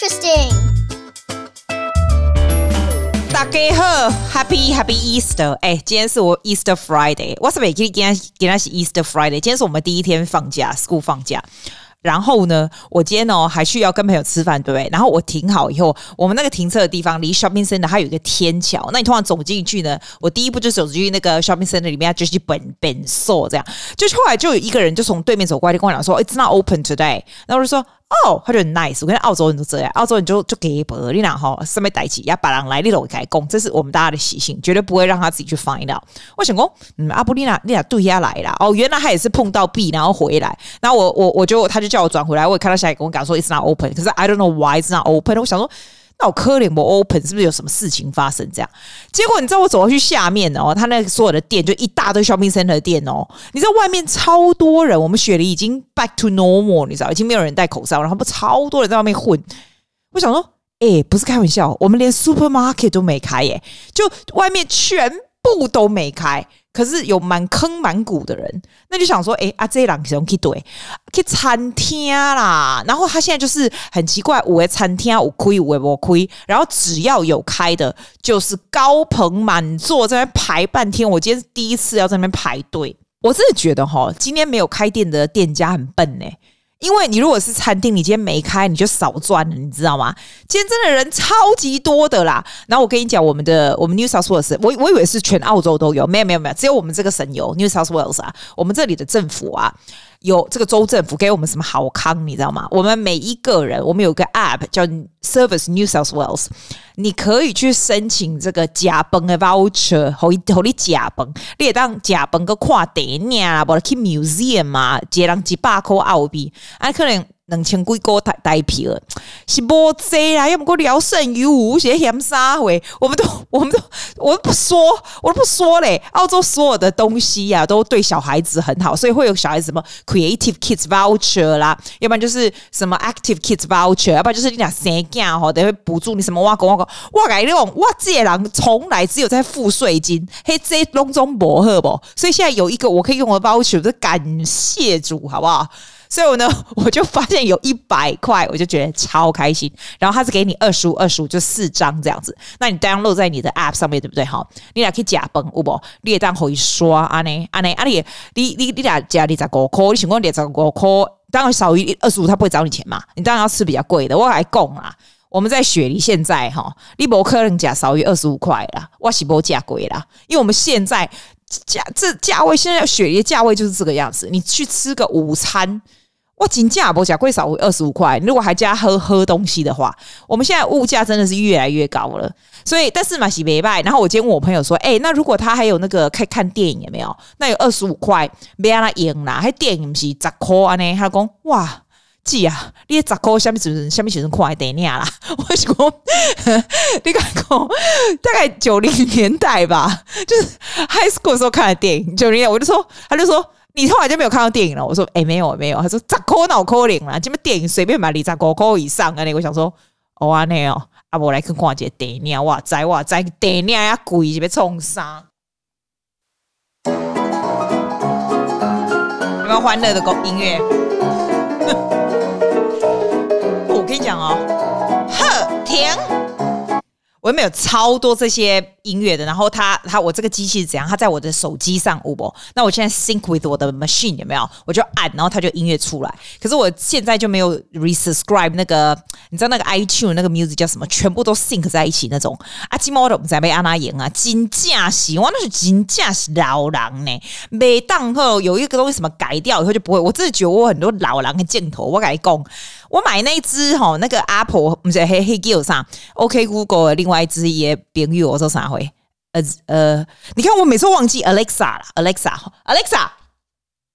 [0.00, 0.48] interesting.
[3.30, 5.52] 大家好，Happy Happy Easter！
[5.60, 9.32] 哎、今天是我 Easter Friday，我是每天今天今天是 Easter Friday？
[9.32, 11.42] 今天是我们第一天放假，school 放假。
[12.00, 14.88] 然后呢，我今天哦还需要跟朋友吃饭，对不对？
[14.90, 18.88] 然后我停好以后，我们那个停车的地方离 shopping center 它有一个天桥。
[18.94, 23.66] 那你通常走进去呢，我第一步就走进去那个 shopping center 里面，就是本本座这样。
[23.98, 27.84] 就后来就有一个人就从对面走过来，就跟我讲说：“It's not open today。”然后我就说。
[28.26, 28.98] 哦，他就很 nice。
[29.02, 36.02] 我跟澳洲人都这样，澳洲人就就给不你俩哈，上面带起要把人来你都开工，这是我们大家的习性，绝对不会让他自己去 find out。
[36.36, 40.58] 我想说，嗯，阿布丽娜，你俩对下来了哦，原来他也是碰到 B，，然后回来。
[40.80, 45.38] 然后我我我就他就叫我转回来，我也看到下一个跟我讲说 it's not open，可是 I don't know why it's not open。
[45.38, 45.70] 我想说。
[46.20, 48.46] 那我科林不 open 是不是有什么事情发生？
[48.52, 48.70] 这样，
[49.10, 59.42] 结果你知道我走过去下面哦，他那所有的店就一大堆 shopping center 的店哦，你知道外面超多人，我们雪梨已经 back to normal，你知道已经没有人戴口罩，然后不超多人在外面混。
[60.12, 60.46] 我想说，
[60.80, 63.62] 哎、不是开玩笑，我们连 supermarket 都没开耶，
[63.94, 65.10] 就外面全
[65.42, 66.46] 部都没开。
[66.72, 70.64] 可是有满坑满谷的人，那就想说，哎、欸，啊，这两个可以对，
[71.12, 72.80] 去餐厅啦。
[72.86, 76.30] 然后他现在就是很奇怪，五个餐厅有亏，五个不亏。
[76.46, 81.10] 然后只要有开的，就是高朋满座，在那排半天。
[81.10, 86.26] 我今天是第一次要在那边排队，我真的觉得哈，今天没有开店的店家很笨呢、
[86.80, 90.14] 因为你如果是餐厅，你今天没开，你就少赚了，你知道吗？
[90.48, 92.44] 今天真的人超级多的啦。
[92.66, 98.34] 然后我跟你讲，我们的我们 New South Wales，我我以为是全澳洲都有，没有没有没有，只有我们这个省有 New South Wales 啊。
[98.56, 99.72] 我们这里的政府啊。
[100.20, 102.66] 有这个州政府给我们什么好康，你知道吗？
[102.70, 104.82] 我们每一个人，我们有个 app 叫
[105.22, 106.46] Service New South Wales，
[106.96, 117.24] 你可以去申请这个假崩的 voucher，好，好你假崩，你也当假崩个跨电影啊，或者去 museum 嘛，借人几百块澳币，啊，可能。
[117.50, 118.88] 两千几个台台币，
[119.46, 122.82] 是无济啦，要不过聊胜于无，写嫌啥回？
[123.00, 123.78] 我们都，我们都，
[124.16, 124.78] 我都不说，
[125.20, 126.00] 我都不说嘞。
[126.12, 142.00] 澳洲所有的东西呀、啊，都对小孩子很好，所以会有小孩子什么 Creative Kids Voucher 啦，要不然就是什么 Active Kids Voucher，要不然就是你俩生囝吼，等会补助你什么哇个哇个，我改那种哇这人从来只有在付税金，嘿这拢总无好不？
[142.14, 145.66] 所以现在有一个我可以用的 Voucher，就感谢主，好不好？
[146.10, 149.72] 所以我呢，我就发现有一百块，我就觉得超开心。
[149.96, 152.36] 然后他是给你二十五、二十五，就四张这样子。
[152.58, 154.24] 那你 download 在你的 app 上面，对不对？
[154.24, 154.44] 哈，
[154.74, 155.80] 你俩可以假崩，有不？
[156.02, 158.04] 你也当可以刷啊呢啊呢啊你
[158.34, 160.88] 你你你俩加你十五块，你想讲你十五块，
[161.30, 163.00] 当然少于二十五，他不会找你钱嘛。
[163.14, 164.18] 你当然要吃比较贵的。
[164.18, 164.92] 我还讲啊，
[165.28, 171.08] 我们在雪梨现在哈，你不可能加少于二十五块啦，我是不加贵啦，因为我们现在
[171.46, 174.28] 价这价位，现在雪梨价位就是这个样子。
[174.32, 175.80] 你去吃个午餐。
[176.40, 179.94] 我金价不价贵少二十五块，如果还加喝喝东西的话，
[180.26, 182.32] 我们现在物价真的是越来越高了。
[182.64, 183.82] 所以，但是嘛是没办。
[183.82, 187.14] 然后我今天问我朋友说，哎、那如果他还有那个看看电影有没有？
[187.36, 189.34] 那有二十五块，没让他赢啦。
[189.34, 190.76] 还电影不是十块啊？
[190.76, 191.82] 呢，他讲哇，
[192.24, 195.06] 姐啊，你十块下面是下面学生看电影啦。
[195.36, 195.74] 我讲，
[197.04, 197.68] 你敢讲
[198.22, 200.48] 大概九零年代吧，就是
[200.88, 202.16] high school 时候看的电影。
[202.16, 203.46] 九零年，我就说，他就说。
[203.74, 204.84] 你后来就没有看到电影了？
[204.84, 205.80] 我说，哎、欸，没有，没有。
[205.80, 207.18] 他说，咋可脑壳灵了？
[207.20, 209.24] 这边电影随便买，你咋高高以上啊？
[209.24, 209.72] 那我想说，
[210.20, 215.24] 哦啊，那哦，啊，我来看看这电影，哇塞，哇塞，电影呀贵，这边冲啥？
[216.84, 216.92] 有
[219.46, 220.58] 没有欢乐的音乐？
[223.68, 224.36] 我跟你讲哦，
[225.10, 226.29] 呵，停。
[227.20, 230.88] 我没有超多这些音乐的，然后它它我这个机器是怎样？
[230.88, 232.34] 它在我的手机上，有不？
[232.54, 234.48] 那我现在 sync with 我的 machine 有没有？
[234.64, 236.14] 我就按，然后它就音乐出来。
[236.40, 238.96] 可是我现在就没有 resubscribe 那个，
[239.28, 240.86] 你知道那个 iTunes 那个 music 叫什么？
[240.86, 242.34] 全部都 sync 在一起那种。
[242.70, 247.20] 啊，金毛都在被安娜赢啊，金驾驶，我那是金驾驶老狼呢。
[247.50, 252.44] 每当后有一个东西什么改掉以后就不会，我真的觉得我很多老狼的镜头，我跟你讲。
[252.90, 258.90] 我买那一只哈，那个 Apple 不是黑黑 g i l 上，OK Google 的另外一只也别用，我说啥回？
[259.32, 262.32] 呃呃，你看我每次忘记 Alexa 了，Alexa
[262.64, 263.08] Alexa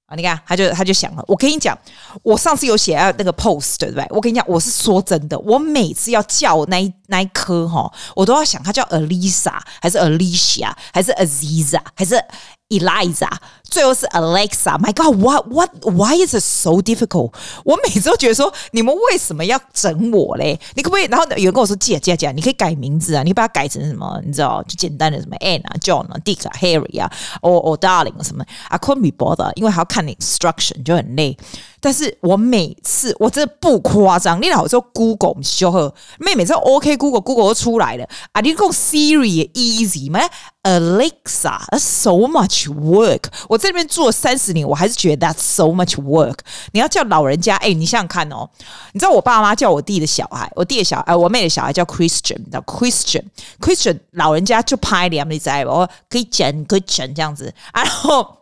[0.05, 1.23] 啊，你看他就他就想了。
[1.27, 1.77] 我跟你讲，
[2.23, 4.07] 我上次有写那个 post 对不对？
[4.11, 12.23] 我跟你讲，我是说真的，我每次要叫那一那一颗哈，我都要想它叫 Alisa 还是 Alicia 还是 Aziza 还是。
[12.67, 13.29] Eliza，
[13.63, 17.31] 最后是 Alexa，My God，What What？Why is it so difficult？
[17.63, 20.59] 我每次都觉得说，你们为什么要整我嘞？
[20.73, 21.05] 你可不可以？
[21.05, 24.19] 然后有人跟我说，姐姐姐，你可以改名字啊，你把它改成什么？
[24.25, 27.07] 你知道，就简单的什么 Anne 啊、John 啊、Dick 啊、Harry 啊
[27.43, 31.37] ，or or Darling 什么？I couldn't be bothered，因为还要看 instruction 就很累。
[31.85, 38.41] 但是我每次我真的不夸张，你老说 Google 修呵，妹每次 OK Google Google 都出来了啊！
[38.41, 40.19] 你讲 Siri easy 吗
[40.63, 46.39] ？Alexa so much work，我在那边做了三十年，我还是觉得 that's so much work。
[46.71, 48.49] 你要叫老人家，哎，你想想看哦，
[48.93, 55.87] 你知道我爸妈叫我弟的小孩，我弟的小孩，我妹的小孩叫 Christian，叫 Christian，Christian 老人家就拍脸，你知道不？
[56.09, 58.37] 可以讲，可以讲这样子，然后。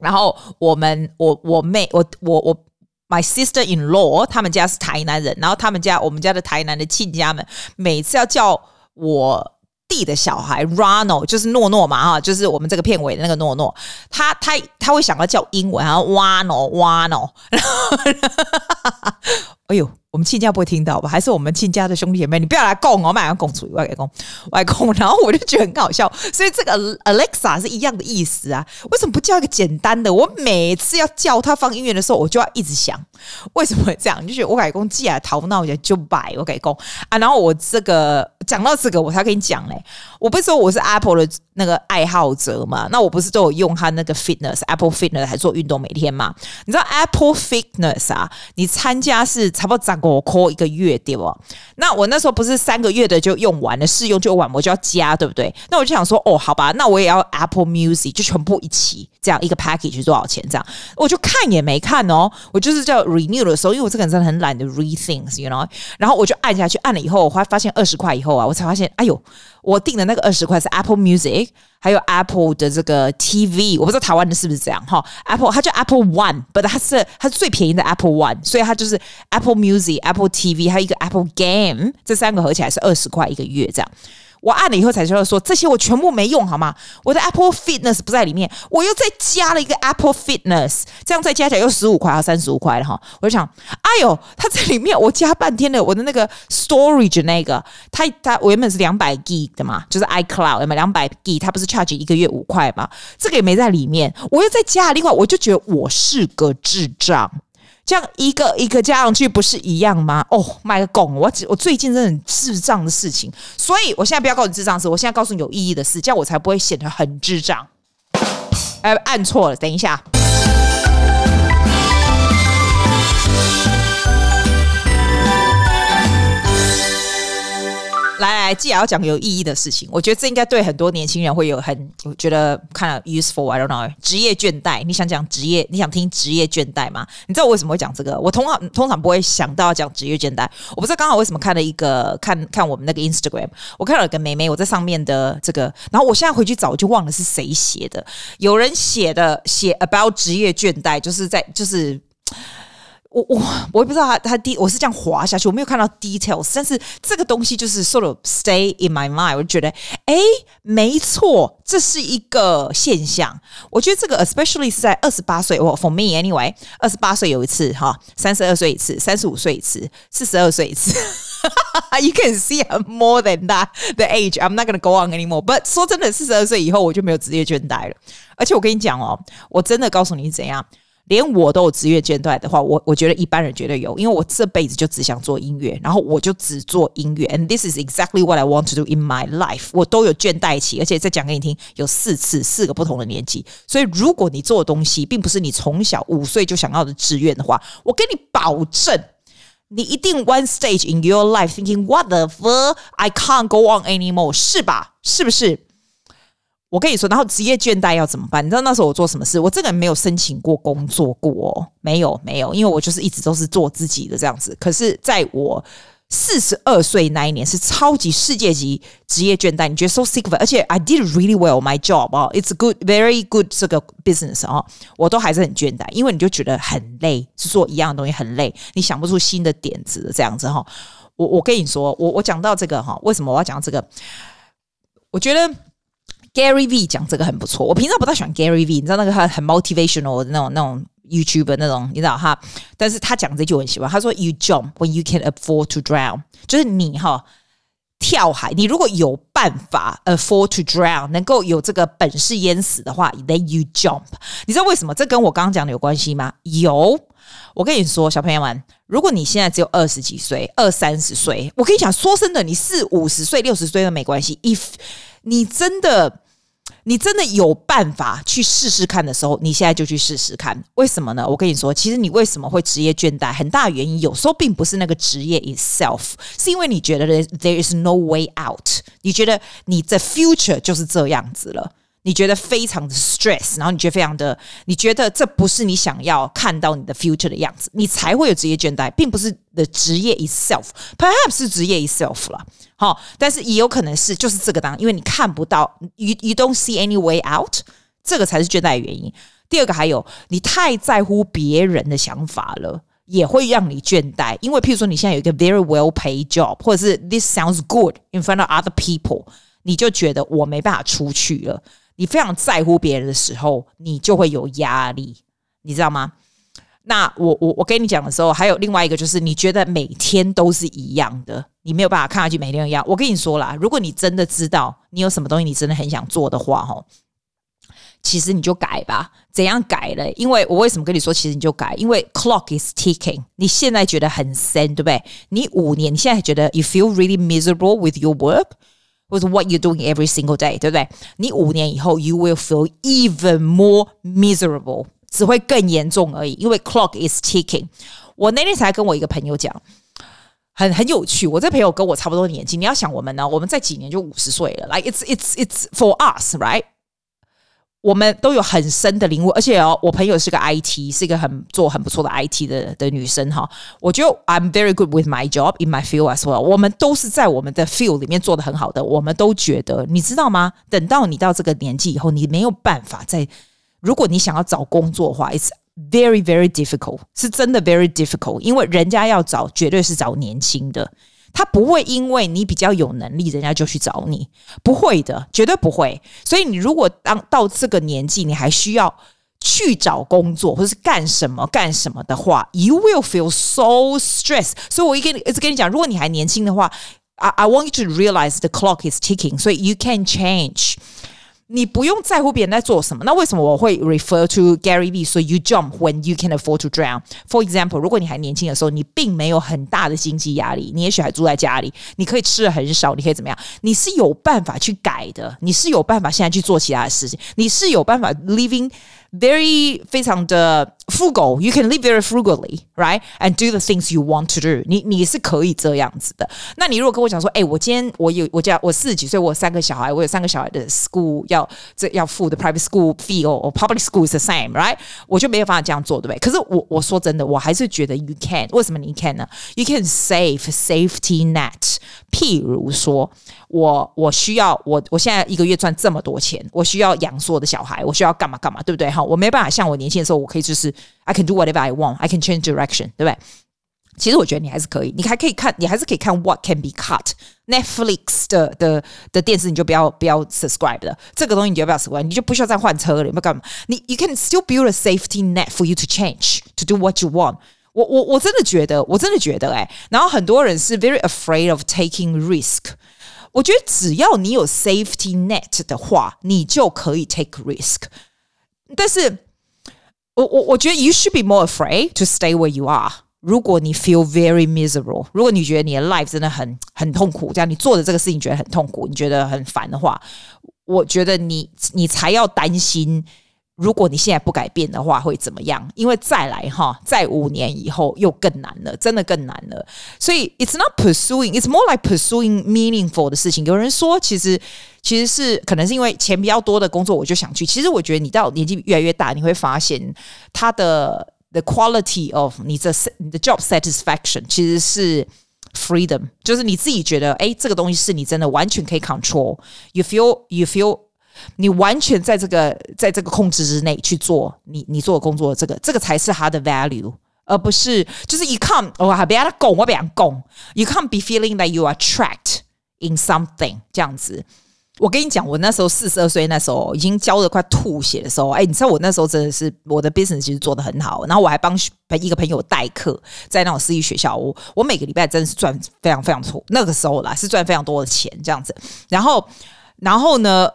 [0.00, 2.64] 然后我们，我我妹，我我我
[3.08, 7.46] ，my sister in law，他们家是台南人，然后他们家我们家的台南的亲家们，
[7.76, 8.60] 每次要叫
[8.94, 9.52] 我
[9.88, 13.74] 弟的小孩 Rano，就是诺诺嘛哈，就是我们这个片尾的那个诺诺，
[14.10, 17.96] 他他他会想到叫英文，然后 Wano Wano，然后
[19.68, 19.90] 哎呦。
[20.14, 21.08] 我们亲家不会听到吧？
[21.08, 22.38] 还是我们亲家的兄弟姐妹？
[22.38, 24.08] 你不要来供我，我马上供出外公
[24.52, 24.92] 外公。
[24.92, 28.64] 然后我就觉得很搞笑，所以这个 Alexa 是一样的意思啊。
[28.92, 30.14] 为什么不叫一个简单的？
[30.14, 32.96] 我每次要叫他放音乐的时候，我就要一直想，
[33.54, 34.24] 为什么会这样？
[34.24, 36.72] 就是我外公既然头脑也就摆我外公
[37.08, 37.18] 啊。
[37.18, 39.84] 然后我这个讲到这个，我才跟你讲嘞。
[40.24, 42.88] 我不是说我是 Apple 的那个爱好者嘛？
[42.90, 46.34] 那我不是都有用它那个 Fitness Apple Fitness 还做运动每天嘛？
[46.64, 48.30] 你知道 Apple Fitness 啊？
[48.54, 50.00] 你参加是差不多涨。
[50.00, 51.30] 我 call 一个月对不？
[51.76, 55.54] 那我那时候不是三个月的就用完了，试用就完，我就要加，对不对？
[55.70, 60.44] 那我就想说，哦，好吧，那我也要 Apple Music，就全部一起这样一个 package 多少钱？
[60.48, 60.66] 这样
[60.96, 65.66] 我就看也没看哦，我就是叫 renew 的时候，因为我这个人真的很懒得 read things，you know，
[65.98, 69.20] 然后我就按下去，按了以后，我发发现二十块以后啊，我才发现，哎呦。
[69.64, 71.48] 我订的那个二十块是 Apple Music，
[71.78, 75.02] 还有 Apple 的这个 TV，我不知道台湾的是不是这样哈。
[75.24, 79.00] Apple 它叫 Apple One，but 它是它是最便宜的 Apple One，所以它就是
[79.30, 83.90] Apple Music、Apple TV，还有一个 Apple Game，这三个合起来是二十块一个月这样。
[84.44, 86.74] 我按了以后才知道说，这些我全部没用好吗？
[87.02, 93.00] 我的 Apple Fitness 不在里面，我又再加了一个 Apple Fitness，这样再加起来又十五块，还三十五块了哈。
[93.22, 93.48] 我就想，
[93.80, 102.86] 哎呦，它在里面我加半天的，我的那个 Storage 那个，它它我原本是两百 G 的嘛，就是 iCloud 有没两百 G，它不是 charge 一个月五块嘛？
[103.16, 107.30] 这个也没在里面，我又再加另外，我就觉得我是个智障。
[107.86, 110.24] 这样一个一个加上去不是一样吗？
[110.30, 111.14] 哦，卖个拱！
[111.14, 117.66] 我我最近真的很智障的事情，所以我现在不要告诉你智障事，我现在告诉你有意义的事，这样我才不会显得很智障。
[118.80, 120.02] 哎，按错了，等一下。
[128.18, 133.50] 来来，既然要讲有意义的事情，我觉得这应该对很多年轻人会有很，我觉得看了 useful。
[133.50, 135.66] I don't know，职业倦怠，你想讲职业？
[135.68, 137.04] 你想听职业倦怠吗？
[137.26, 138.18] 你知道我为什么会讲这个？
[138.18, 140.48] 我通常通常不会想到要讲职业倦怠。
[140.76, 148.04] 我不知道刚好为什么看了一个看看我们那个 Instagram，我看到有个妹妹，我在上面的这个，然后我现在回去找，就忘了是谁写的。
[148.38, 152.00] 有人写的写 about 职业倦怠，就是在就是。
[153.14, 153.40] 我我
[153.72, 159.68] 我也不知道他他第我是这样滑下去，我没有看到 details，但是这个东西就是 sort of stay in my mind，我就觉得
[160.06, 160.16] 哎，
[160.62, 163.40] 没错，这是一个现象。
[163.70, 170.92] 我觉得这个 especially 是在二十八岁，我 for me anyway，二十八岁有一次哈，三十二岁一次，三十五岁一次，四十二岁一次。
[172.02, 174.40] You can see I'm more than that the age.
[174.40, 175.44] I'm not gonna go on anymore.
[175.44, 177.94] But 说真的，四十二岁以后我就没有职业倦怠了。
[178.36, 179.16] 而且我跟你讲哦，
[179.50, 180.64] 我真的告诉你怎样。
[181.06, 189.68] 连我都有职业倦怠的话，我我觉得一般人绝对有，因为我这辈子就只想做音乐，然后我就只做音乐，and this is exactly what I want to do in my life。
[189.72, 193.44] 我都有倦怠期，而且再讲给你听，有四次，四个不同的年纪。
[193.66, 198.98] 所以如果你做的东西并不是你从小五岁就想要的志愿的话，我跟你保证，
[199.68, 204.94] 你一定 one stage in your life thinking what the fuck I can't go on anymore，是吧？
[205.02, 205.58] 是不是？
[206.74, 208.44] 我跟你说，然后职业倦怠要怎么办？
[208.44, 209.38] 你知道那时候我做什么事？
[209.38, 214.56] 我这个人没有申请过工作过哦，没有没有，因为我就是一直都是做自己的这样子。
[214.58, 215.64] 可是在我
[216.08, 223.80] 四十二岁那一年，是超级世界级职业倦怠，你觉得 so sick of it，而且 I did really well my job 啊，it's good very good 这个
[224.02, 224.66] business 啊，
[224.96, 230.66] 我都还是很倦怠，因为你就觉得很累，是做一样的东西很累，你想不出新的点子这样子哈。
[231.14, 233.86] 我我跟你说，我我讲到这个哈，为什么我要讲这个？
[235.12, 235.54] 我觉得。
[236.34, 242.38] Gary V 讲这个很不错，我平常不太喜欢 Gary V，你知道那个他很 motivational 的那种那种 YouTuber 那种，你知道哈？
[242.76, 247.24] 但是他讲这句我很喜欢，他说 You jump when you can afford to drown，就是你哈
[248.00, 254.02] 跳海，你如果有办法 afford to drown，能够有这个本事淹死的话，then you jump。
[254.46, 254.92] 你知道为什么？
[254.92, 256.32] 这跟我刚刚讲的有关系吗？
[256.42, 256.98] 有，
[257.54, 264.38] 我跟你说，小朋友们，如果你现在只有二十几岁、二三十岁，我跟你讲，说真的，你四五十岁、六十岁都没关系。
[264.42, 264.60] If
[265.22, 266.20] 你真的
[266.84, 270.62] 你真的有办法去试试看的时候，你现在就去试试看。
[270.74, 271.26] 为什么呢？
[271.28, 277.06] 我跟你说，其实你为什么会职业倦怠，很大原因有时候并不是那个职业 itself，是因为你觉得
[277.38, 278.68] there is no way out，
[279.02, 281.72] 你觉得你的 future 就是这样子了。
[282.06, 292.46] 你觉得非常的 stress，然后你觉得非常的，你觉得这不是你想要看到你的 future 的样子，你才会有职业倦怠，并不是的职业 itself，perhaps 是职业 itself 了，
[292.76, 297.56] 好，但是也有可能是就是这个当，因为你看不到，you you don't see any way out，
[298.02, 299.10] 这个才是倦怠的原因。
[299.48, 309.24] 第二个还有，你太在乎别人的想法了，也会让你倦怠，因为譬如说你现在有一个 very well paid job，或者是 this sounds good in front of other people，
[309.62, 311.62] 你就觉得我没办法出去了。
[311.96, 315.16] 你非常在乎别人的时候，你就会有压力，
[315.62, 316.12] 你知道吗？
[316.86, 322.84] 那我我我跟你讲的时候，还有另外一个就是，你觉得每天都是一样的，你没有办法看下去每天一样。
[322.86, 326.84] 我跟你说啦，如果你真的知道你有什么东西，你真的很想做的话，吼，
[328.02, 329.10] 其实你就改吧。
[329.32, 330.08] 怎样改呢？
[330.12, 331.74] 因为我为什么跟你说，其实你就改？
[331.78, 333.22] 因为 clock is ticking。
[333.36, 335.02] 你现在觉得很深，对不对？
[335.30, 338.50] 你五年，你现在觉得 you feel really miserable with your work。
[339.09, 340.87] 或者 what you're doing every single day，对不对？
[341.17, 346.33] 你五年以后，you will feel even more miserable，只会更严重而已。
[346.33, 347.67] 因为 clock is ticking。
[348.15, 349.61] 我那天才跟我一个朋友讲，
[350.53, 351.25] 很很有趣。
[351.25, 354.67] 我这朋友跟我差不多年纪，你要想我们呢，我们在几年就五十岁了。
[354.67, 356.63] Like it's it's it's for us, right?
[357.84, 363.46] 我们都有很深的领悟，而且哦，我朋友是个 IT，是一个很做很不错的 IT 的的女生哈。
[363.78, 366.40] 我觉得 I'm very good with my job in my field as well。
[366.40, 368.82] 我们都是在我们的 field 里面做得很好的。
[368.82, 370.50] 我们都觉得，你知道吗？
[370.70, 373.28] 等到你到这个年纪以后，你没有办法再，
[373.80, 375.50] 如果你想要找工作的话，it's
[375.90, 380.90] very very difficult，是真的 very difficult，因为人家要找绝对是找年轻的。
[381.34, 384.26] 他不会因为你比较有能力，人家就去找你，
[384.62, 386.00] 不会的，绝对不会。
[386.24, 388.94] 所以你如果当到这个年纪，你还需要
[389.40, 394.52] 去找工作或者是干什么干什么的话，you will feel so stressed。
[394.70, 396.72] 所以我一跟一直跟你讲，如果你还年轻的话
[397.16, 400.76] ，I I want you to realize the clock is ticking，所以 you can change。
[401.48, 403.04] 你不用在乎别人在做什么。
[403.04, 405.06] 那为什么我会 refer to Gary Vee？
[405.06, 407.00] 所以 you jump when you can afford to drown。
[407.28, 413.38] For example，如果你还年轻的时候，你并没有很大的经济压力，你也许还住在家里，你可以吃的很少，你可以怎么样？
[413.60, 418.70] 你是有办法去改的，你是有办法现在去做其他的事情，你是有办法 living。
[419.13, 423.01] Very 非常的 frugal, you can live very frugally, right?
[423.19, 424.61] And do the things you want to do.
[424.67, 426.29] 你你是可以这样子的。
[426.57, 434.77] 那你如果跟我讲说，哎、欸，我今天我有我家我四十几岁，我有三个小孩，我有三个小孩的 school 要这要付的 private school fee or public school is the same, right?
[435.07, 436.19] 我就没有办法这样做，对不对？
[436.19, 438.47] 可是我我说真的，我还是觉得 you can。
[438.51, 439.27] 为什么你 can 呢？
[439.55, 441.77] You can save safety net。
[442.11, 443.09] 譬如说，
[443.47, 448.89] 我我需要我我现在一个月赚这么多钱，我需要养所有的小孩，我需要干嘛干嘛，对不对？
[448.89, 450.73] 哈， 我没办法像我年轻的时候，我可以就是
[451.05, 453.17] I can do whatever I want, I can change direction，对不对？
[453.97, 458.81] 其实我觉得你还是可以，你还可以看，你还是可以看 What can be cut。Netflix 的的
[459.11, 463.41] 的电视你就不要不要 subscribe 了，这个东西你就不要 subscribe，你就不需要再换车了，你不干嘛？
[463.67, 467.09] 你 You can still build a safety net for you to change to do what you
[467.09, 467.39] want。
[467.73, 472.71] 我我我真的觉得，我真的觉得、欸，哎，然后很多人是 very afraid of taking risk。
[473.31, 477.83] 我觉得只要你有 safety net 的话，你就可以 take risk。
[478.76, 479.18] 但是，
[480.14, 482.92] 我我我觉得 you should be more afraid to stay where you are。
[483.20, 490.00] 如果你 feel very miserable，如果你觉得你的 life 真的很很痛苦，这样你做的这个事情觉得很痛苦，你觉得很烦的话，
[490.66, 493.04] 我觉得你你才要担心。
[493.56, 495.70] 如果你现在不改变的话，会怎么样？
[495.76, 499.64] 因为再来哈，在五年以后又更难了，真的更难了。
[500.00, 503.46] 所以，it's not pursuing，it's more like pursuing meaningful 的事情。
[503.46, 504.40] 有人说，其实
[504.82, 507.46] 其实是可能是因为钱比较多的工作，我就想去。
[507.46, 509.94] 其实我觉得，你到年纪越来越大，你会发现
[510.32, 515.06] 它的 the quality of 你的你的 job satisfaction 其实是
[515.56, 519.38] freedom，就是你自己觉得，哎，这个东西是你真的完全可以 control。
[519.74, 520.80] You feel, you feel.
[521.36, 526.92] 你完全在这个在这个控制之内去做你你做的工作，这个这个才是它的 value，
[527.24, 530.22] 而不是就是 you can't 我还别让他拱，我别让拱
[530.54, 532.40] ，you can't be feeling that you are trapped
[532.78, 534.24] in something 这样子。
[534.80, 541.56] 我跟你讲，我那时候四十二岁，那时候已经教的快吐血的时候，哎，你知道我那时候真的是我的 business 其实做的很好，然后我还帮
[542.00, 548.52] 一个朋友代课，在那种私立学校，我我每个礼拜真的是赚非常非常多，那个时候啦是赚非常多的钱这样子，
[548.88, 549.24] 然后
[549.76, 550.50] 然后呢？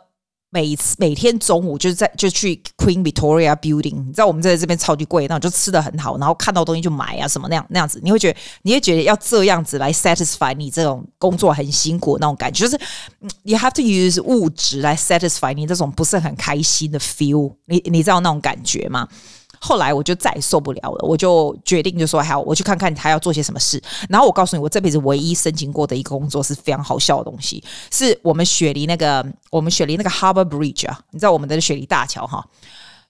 [0.51, 12.84] 每次每天中午就是在就去 Queen Victoria Building，你知道我们在这边超级贵，那就吃的很好，然后看到东西就买啊什么那样那样子，你会觉得你会觉得要这样子来 satisfy 你这种工作很辛苦的那种感觉，就是
[13.44, 19.08] you have to use 物质来 satisfy 你这种不是很开心的 feel，你你知道那种感觉吗？
[19.60, 23.82] 后来我就再也受不了了，我就决定就说好，我去看看他要做些什么事。
[24.10, 32.46] 然后我告诉你，我这辈子唯一申请过的一个工作是非常好笑的东西，是我们雪梨那个我们雪梨那个 Harbour Bridge 啊，你知道我们的雪梨大桥哈？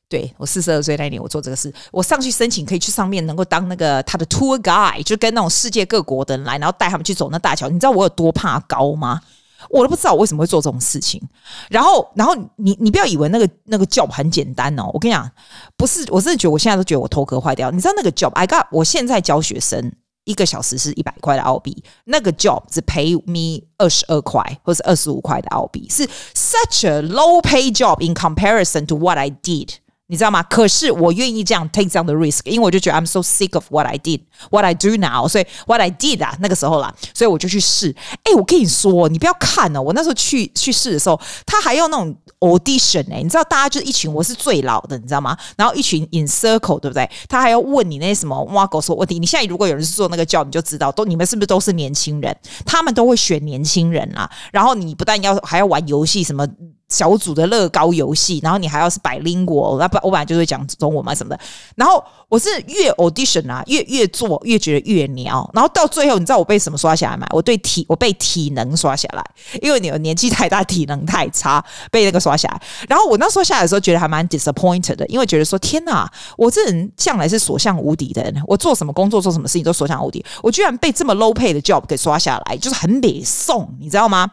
[0.08, 7.70] 对，我四十二岁那年我做这个事，我上去申请可以去上面能够当那个他的 tour guide，就跟那种世界各国的人来，然后带他们去走那大桥。
[7.70, 9.22] 你知道我有多怕高吗？
[9.70, 11.22] 我都不知道我为什么会做这种事情，
[11.70, 15.30] 然后，然后你你不要以为那个那个 job 很简单哦，我跟你讲，
[15.76, 17.70] 不是，我真的觉得我现在都觉得我头壳坏掉。
[17.72, 19.92] 你知道那个 job，I got，我现在教学生
[20.26, 29.30] 一个小时是一百块的澳币，那个 job 只 pay me 二十二块或是二十五块的澳币，是 such a low pay job in comparison to what I
[29.30, 29.76] did。
[30.12, 30.42] 你知道吗？
[30.42, 35.28] 可是我愿意这样 take 这样的 risk，因为我就觉得 I'm so sick of what I did, what I do now。
[35.28, 37.96] 所以 what I did 啊，那个时候啦，所以我就去试。
[38.24, 45.38] 哎，我跟你说，你不要看哦，我那时候去去试的时候，他还要那种 audition 哎，你知道，大家就是一群，我是最老的，你知道吗？
[45.56, 47.08] 然后一群 in circle，对不对？
[47.28, 49.20] 他还要问你那些什么挖狗说问题。
[49.20, 52.36] 你现在如果有人是做那个 job，你就知道，都你们是不是都是年轻人？
[52.66, 54.28] 他们都会选年轻人啊。
[54.52, 56.48] 然后你不但要还要玩游戏什么。
[56.90, 61.40] 小组的乐高游戏，然后你还要是 bilingual，那不我本来就会讲中文嘛什么的。
[61.76, 65.50] 然后我是越 audition 啊，越越做越觉得越鸟。
[65.54, 67.28] 然后到最后，你知道我被什么刷下来吗？
[67.32, 69.24] 我对体我被体能刷下来，
[69.62, 72.62] 因为你的年纪太大，体能太差，被那个刷下来。
[72.88, 84.32] 然后我那时候下来的时候，觉得还蛮 disappointed 的，因为觉得说天哪，我这人向来是所向无敌的，我做什么工作做什么事情都所向无敌，我居然被这么 low pay 的 job 给刷下来，就是很美送，你知道吗？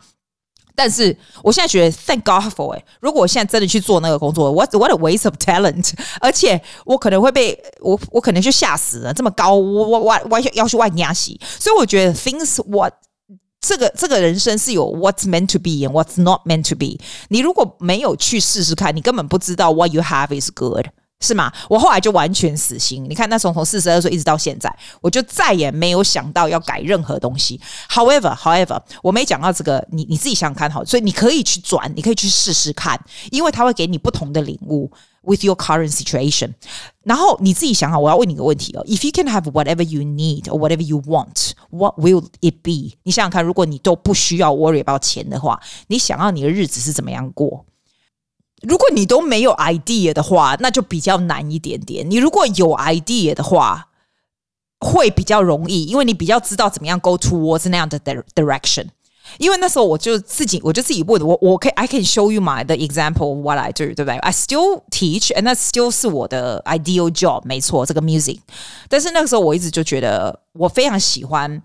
[0.77, 2.83] 但是我现在觉得，thank God for it。
[3.01, 5.93] 如果我现在真的去做那个工作，what what a waste of talent！
[6.21, 11.41] 而且我可能会被我我可能就吓死了，这么高，我我我我要去外压洗。
[11.59, 12.93] 所以我觉得，things what
[13.61, 16.99] 这个这个人生是有 what's meant to be and what's not meant to be。
[17.31, 20.87] 你如果没有去试试看，你根本不知道 what you have is good。
[21.21, 21.53] 是吗？
[21.69, 23.05] 我后来就完全死心。
[23.09, 27.61] 你看，那从从四十二岁一直到现在，我就再也没有想到要改任何东西。
[27.91, 30.85] However，However，我没讲到这个，你你自己想想看好。
[30.85, 33.01] 所以你可以去转，你可以去试试看，
[33.31, 34.91] 因为它会给你不同的领悟。
[35.23, 36.53] With your current situation，
[37.03, 37.99] 然后你自己想好。
[37.99, 42.97] 我要问你一个问题哦：If you can have whatever you need or whatever you want，what will it be？
[43.03, 47.67] 你想想看，如果你都不需要 worry about 钱的话，你想要你的日子是怎么样过？
[48.67, 52.09] 如果你都没有 idea 的话，那就比较难一点点。
[52.11, 53.89] 你如果有 idea 的话，
[54.81, 58.01] 会比较容易，因为你比较知道怎么样 go towards 那样的
[58.35, 58.87] direction。
[59.39, 65.91] 因为那时候我就自己，我就自己问我，我可以 I can show you my the example of what I do，对不对？I still teach，and that still
[65.91, 68.39] 是我的 ideal job，没错，这个 music。
[68.89, 71.63] 但是那个时候我一直就觉得，我非常喜欢。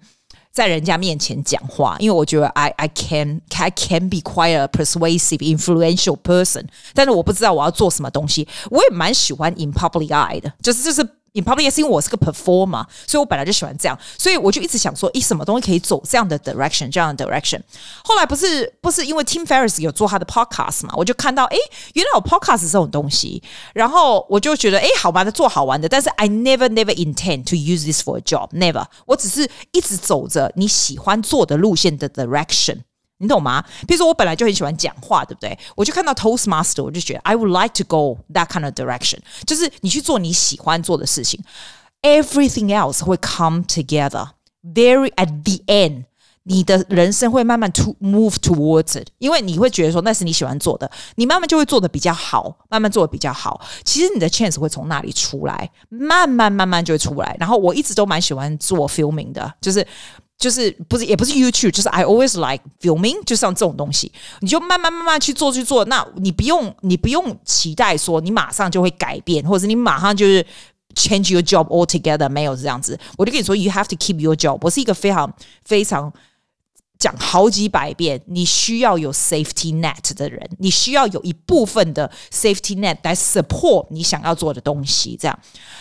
[0.51, 8.47] 在人家面前讲话，因为我觉得 I I can I can be quite a persuasive, influential person，但是我不知道我要做什么东西。
[8.69, 11.07] 我也蛮喜欢 in public eye 的，就是就是。
[11.33, 17.61] In public，因为我是个 performer，所以我本来就喜欢这样，所以我就一直想说，咦，什么东西可以走这样的 direction，这样的 direction。
[18.03, 21.57] 后来不是不是因为 Tim Ferriss 有做他的 podcast 嘛，我就看到，哎，
[21.93, 23.41] 原来有 podcast 这种东西，
[23.73, 25.87] 然后我就觉得，哎，好玩的，做好玩的。
[25.87, 28.85] 但是 I never never intend to use this for a job，never。
[29.05, 32.79] 我只是一直走着你喜欢做的路线的 direction。
[33.21, 33.63] 你懂吗？
[33.87, 35.55] 比如说，我本来就很喜欢讲话，对不对？
[35.75, 41.39] 我就看到 Toastmaster，我就觉得 I would like to go that kind of direction，就是你去做你喜欢做的事情
[42.01, 44.29] ，everything else 会 come together
[44.63, 46.05] very at the end，
[46.43, 53.61] 你的人生会慢慢 to move towards it，因为你会觉得说那是你喜欢做的，你慢慢就会做得比较好，慢慢做的比较好。
[53.85, 57.37] 其实你的 chance 会从那里出来，慢慢慢慢就会出来。
[57.39, 59.85] 然后我一直都蛮喜欢做 filming 的，就是。
[60.41, 65.85] 就是不是也不是 YouTube，就是 I always like filming，就像这种东西，你就慢慢慢慢去做去做。
[65.85, 70.43] 那你不用你不用期待说你马上就会改变，或者是你马上就是
[70.95, 72.99] change your job altogether，没有这样子。
[73.17, 74.57] 我就跟你说，you have to keep your job。
[74.61, 75.31] 我是一个非常
[75.63, 76.11] 非常。
[77.01, 85.39] 讲好几百遍，你需要有 safety net 的人，你需要有一部分的 safety net 来 support 你想要做的东西，这样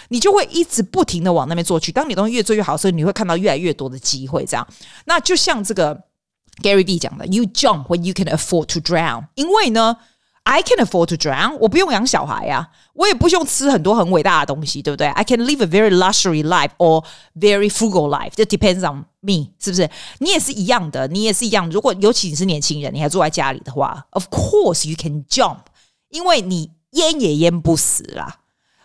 [0.09, 1.92] 你就会一直不停的往那边做去。
[1.92, 4.46] 当你东西越做越好的时候，你会看到越来越多的机会。
[4.46, 4.66] 这样，
[5.04, 5.94] 那就像这个
[6.62, 9.26] Gary D 讲的，You jump when you can afford to drown。
[9.35, 9.98] 因为呢
[10.44, 17.05] I can afford to drown，我不用养小孩呀、啊，我也不用吃很多很伟大的东西，对不对？I can live a very luxury life or
[17.38, 18.33] very frugal life.
[18.35, 19.88] It depends on me，是不是？
[20.18, 21.70] 你也是一样的，你也是一样。
[21.70, 25.59] 如果尤其你是年轻人，你还住在家里的话，Of course you can jump，
[26.09, 28.38] 因为你淹也淹不死啦。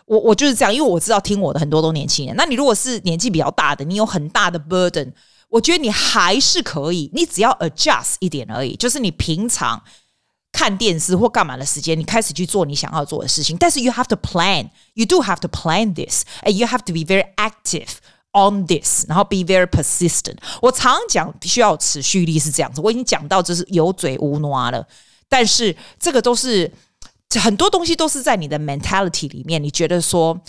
[0.04, 2.36] 我我就是这样，因为我知道听我的很多都年轻人。
[2.36, 5.10] 那你如果是年纪比较大的，你有很大的 burden，
[5.48, 9.82] 我觉得你还是可以，你只要 adjust 一点而已，就是你平常。
[10.56, 13.54] 看电视或干嘛的时间，你开始去做你想要做的事情。
[13.58, 16.24] 但是 you have to plan, you do have to plan this.
[16.40, 17.88] 哎，you have to be very active
[18.32, 20.38] on this，然后 be very persistent。
[20.62, 24.86] 我常常讲需要持续力是这样子，我已经讲到就是有嘴无挪了。
[25.28, 26.72] 但是这个都是
[27.38, 30.40] 很多东西都是在你的 mentality 里面，你觉得说。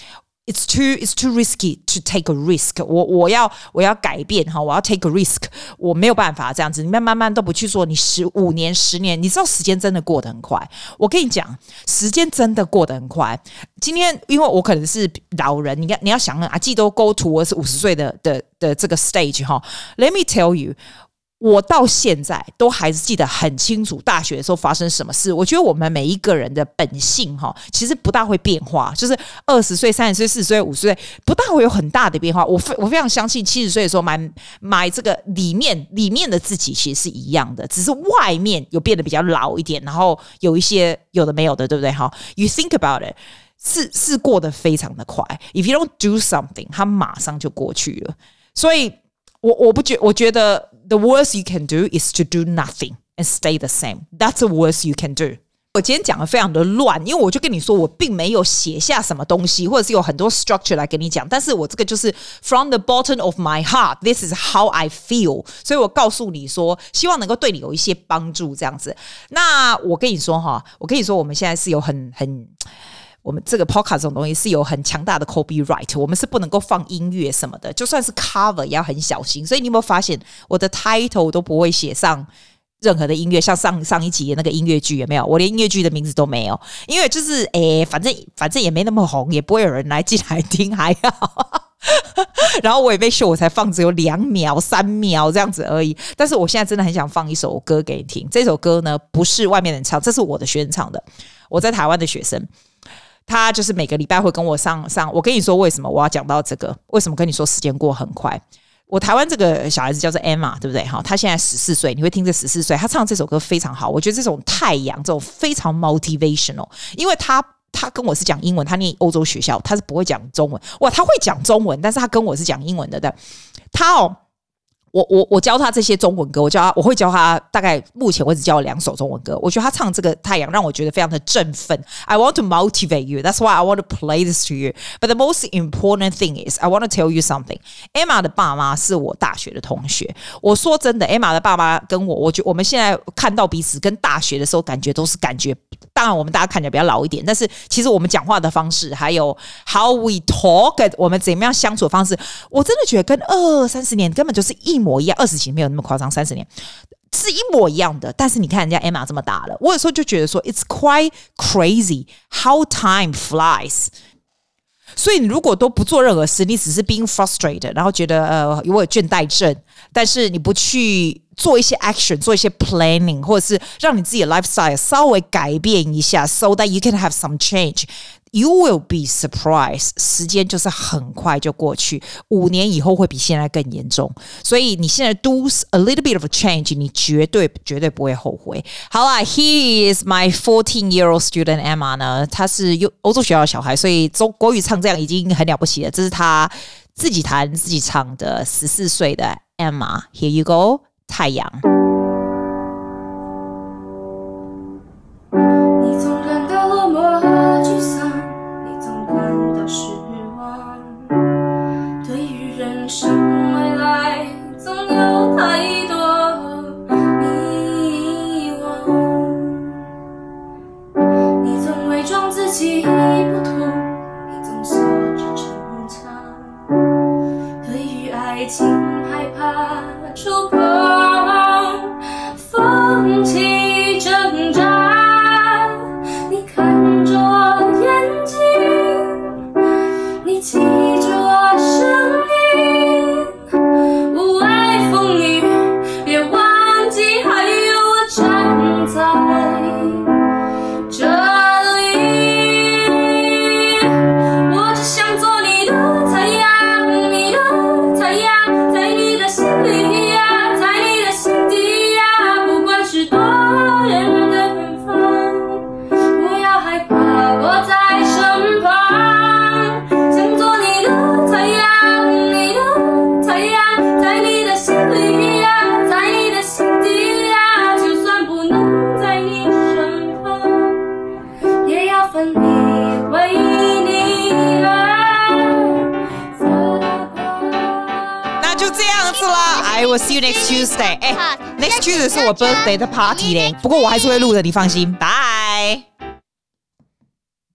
[0.48, 3.04] It's too, it's too risky to take a risk 我。
[3.04, 5.44] 我要我要改变哈，我要 take a risk。
[5.78, 10.58] 我没有办法这样子，你慢慢慢都不去做，你十五年、十年，你知道时间真的过得很快。
[10.98, 13.38] 我跟你讲，时间真的过得很快。
[13.82, 19.62] 今天因为我可能是老人，你看你要想啊，记得 go to 我是五十岁的的的这个 stage 哈。
[19.98, 20.76] Let me tell you。
[21.40, 25.32] 我到现在都还是记得很清楚，大学的时候发生什么事。
[25.32, 32.44] 我觉得我们每一个人的本性哈，其实不大会变化，就是二十岁、三十岁、四十岁、五十岁，不大会有很大的变化。
[32.44, 34.20] 我非我非常相信，七十岁的时候买
[34.60, 41.92] 买这个里面里面的自己其实是一样的，只是外面有变得比较老一点，然后有一些有的没有的，对不对？
[41.92, 43.16] 哈，You think about it，
[43.64, 45.24] 是是过得非常的快。
[45.54, 48.16] If you don't do something，它马上就过去了。
[48.56, 48.92] 所以。
[49.40, 54.07] 我我不觉，我觉得 the worst you can do is to do nothing and stay the same.
[54.17, 55.39] That's the worst you can do.
[55.75, 65.47] 我今天讲的非常的乱，因为我就跟你说，我并没有写下什么东西，或者是有很多 structure 来跟你讲，但是我这个就是 from the bottom of my heart, this is how I feel。
[65.65, 68.95] 所以我告诉你说，希望能够对你有一些帮助，这样子。
[69.31, 72.47] 那我跟你说哈，我跟你说，我们现在是有很很。
[73.28, 79.46] 我们这个 podcast 这种东西是有很强大的 copyright，我们是不能够放音乐什么的，就算是 cover 也要很小心。
[79.46, 82.26] 所以你有没有发现，我的 title 都不会写上
[82.80, 85.26] 任何的音乐，像上上一集的那个音乐剧有没有？
[85.26, 91.64] 我连音乐剧的名字都没有，因为就是诶，反正反正也没那么红，也不会有人来进来听，还好。
[92.64, 95.96] 然后我也被秀，我才放只有两秒、三秒这样子而已。
[96.16, 101.04] 但是我现在真的很想放一首歌给你听，这首歌呢不是外面人唱，这是我的学生唱的，
[101.50, 102.48] 我在台湾的学生。
[103.28, 106.76] 他就是每个礼拜会跟我上上，我跟你说为什么我要讲到这个？
[106.88, 108.42] 为什么跟你说时间过很快？
[108.88, 110.84] 我台湾这个小孩子叫做 Emma，对不对？
[110.86, 123.14] 哈，他现在十四岁，你会听这十四岁，他唱这首歌非常好，我觉得这种太阳，这种非常 motivational，因为他他跟我是讲英文，他念欧洲学校，他是不会讲中文，哇，他会讲中文，但是他跟我是讲英文的，但，
[123.74, 124.16] 他哦。
[124.92, 129.38] 我我我教他这些中文歌，我教他，我会教他大概目前为止教了两首中文歌。
[129.42, 131.78] 我觉得他唱这个太阳让我觉得非常的振奋。
[132.06, 133.20] I want to motivate you.
[133.20, 134.72] That's why I want to play this to you.
[135.02, 137.60] But the most important thing is I want to tell you something.
[137.94, 140.16] Emma 的爸妈是我大学的同学。
[140.42, 145.54] 我说真的，Emma 的爸妈跟我，我觉我们现在看到彼此跟大学的时候感觉都是感觉。
[145.94, 149.36] 当然，我们大家看起来比较老一点，但是其实我们讲话的方式，还有
[149.68, 152.18] how we talk，我们怎么样相处的方式，
[152.50, 154.77] 我真的觉得跟二三十年根本就是一。
[154.77, 156.47] 一模一样，二十几没有那么夸张，三十年
[157.17, 158.13] 是一模一样的。
[158.13, 163.89] 但是你看人家 Emma 这么大了，我有时候就觉得说，It's quite crazy how time flies。
[164.95, 169.57] 所以你如果都不做任何事，你只是 being frustrated，然后觉得呃我有倦怠症，
[169.91, 177.85] 但是你不去做一些 action，做一些 planning，或者是让你自己的 lifestyle 稍微改变一下，so that you can have some change。
[178.32, 184.12] You will be surprised，时间就是很快就过去，五年以后会比现在更严重。
[184.44, 188.64] 所以你现在 do a little bit of a change，你绝对绝对不会后悔。
[188.92, 195.92] 好啦，He is my fourteen-year-old student Emma 呢，他是欧欧洲学校的小孩，所以中国语唱这样已经很了不起了。
[195.92, 196.50] 这是他
[196.94, 200.02] 自己弹自己唱的，十四岁的 Emma。
[200.14, 201.77] Here you go，太阳。
[292.28, 294.92] 我 birthday 的 party 嘞，不过我还是会录的，你放心。
[295.00, 295.27] 拜。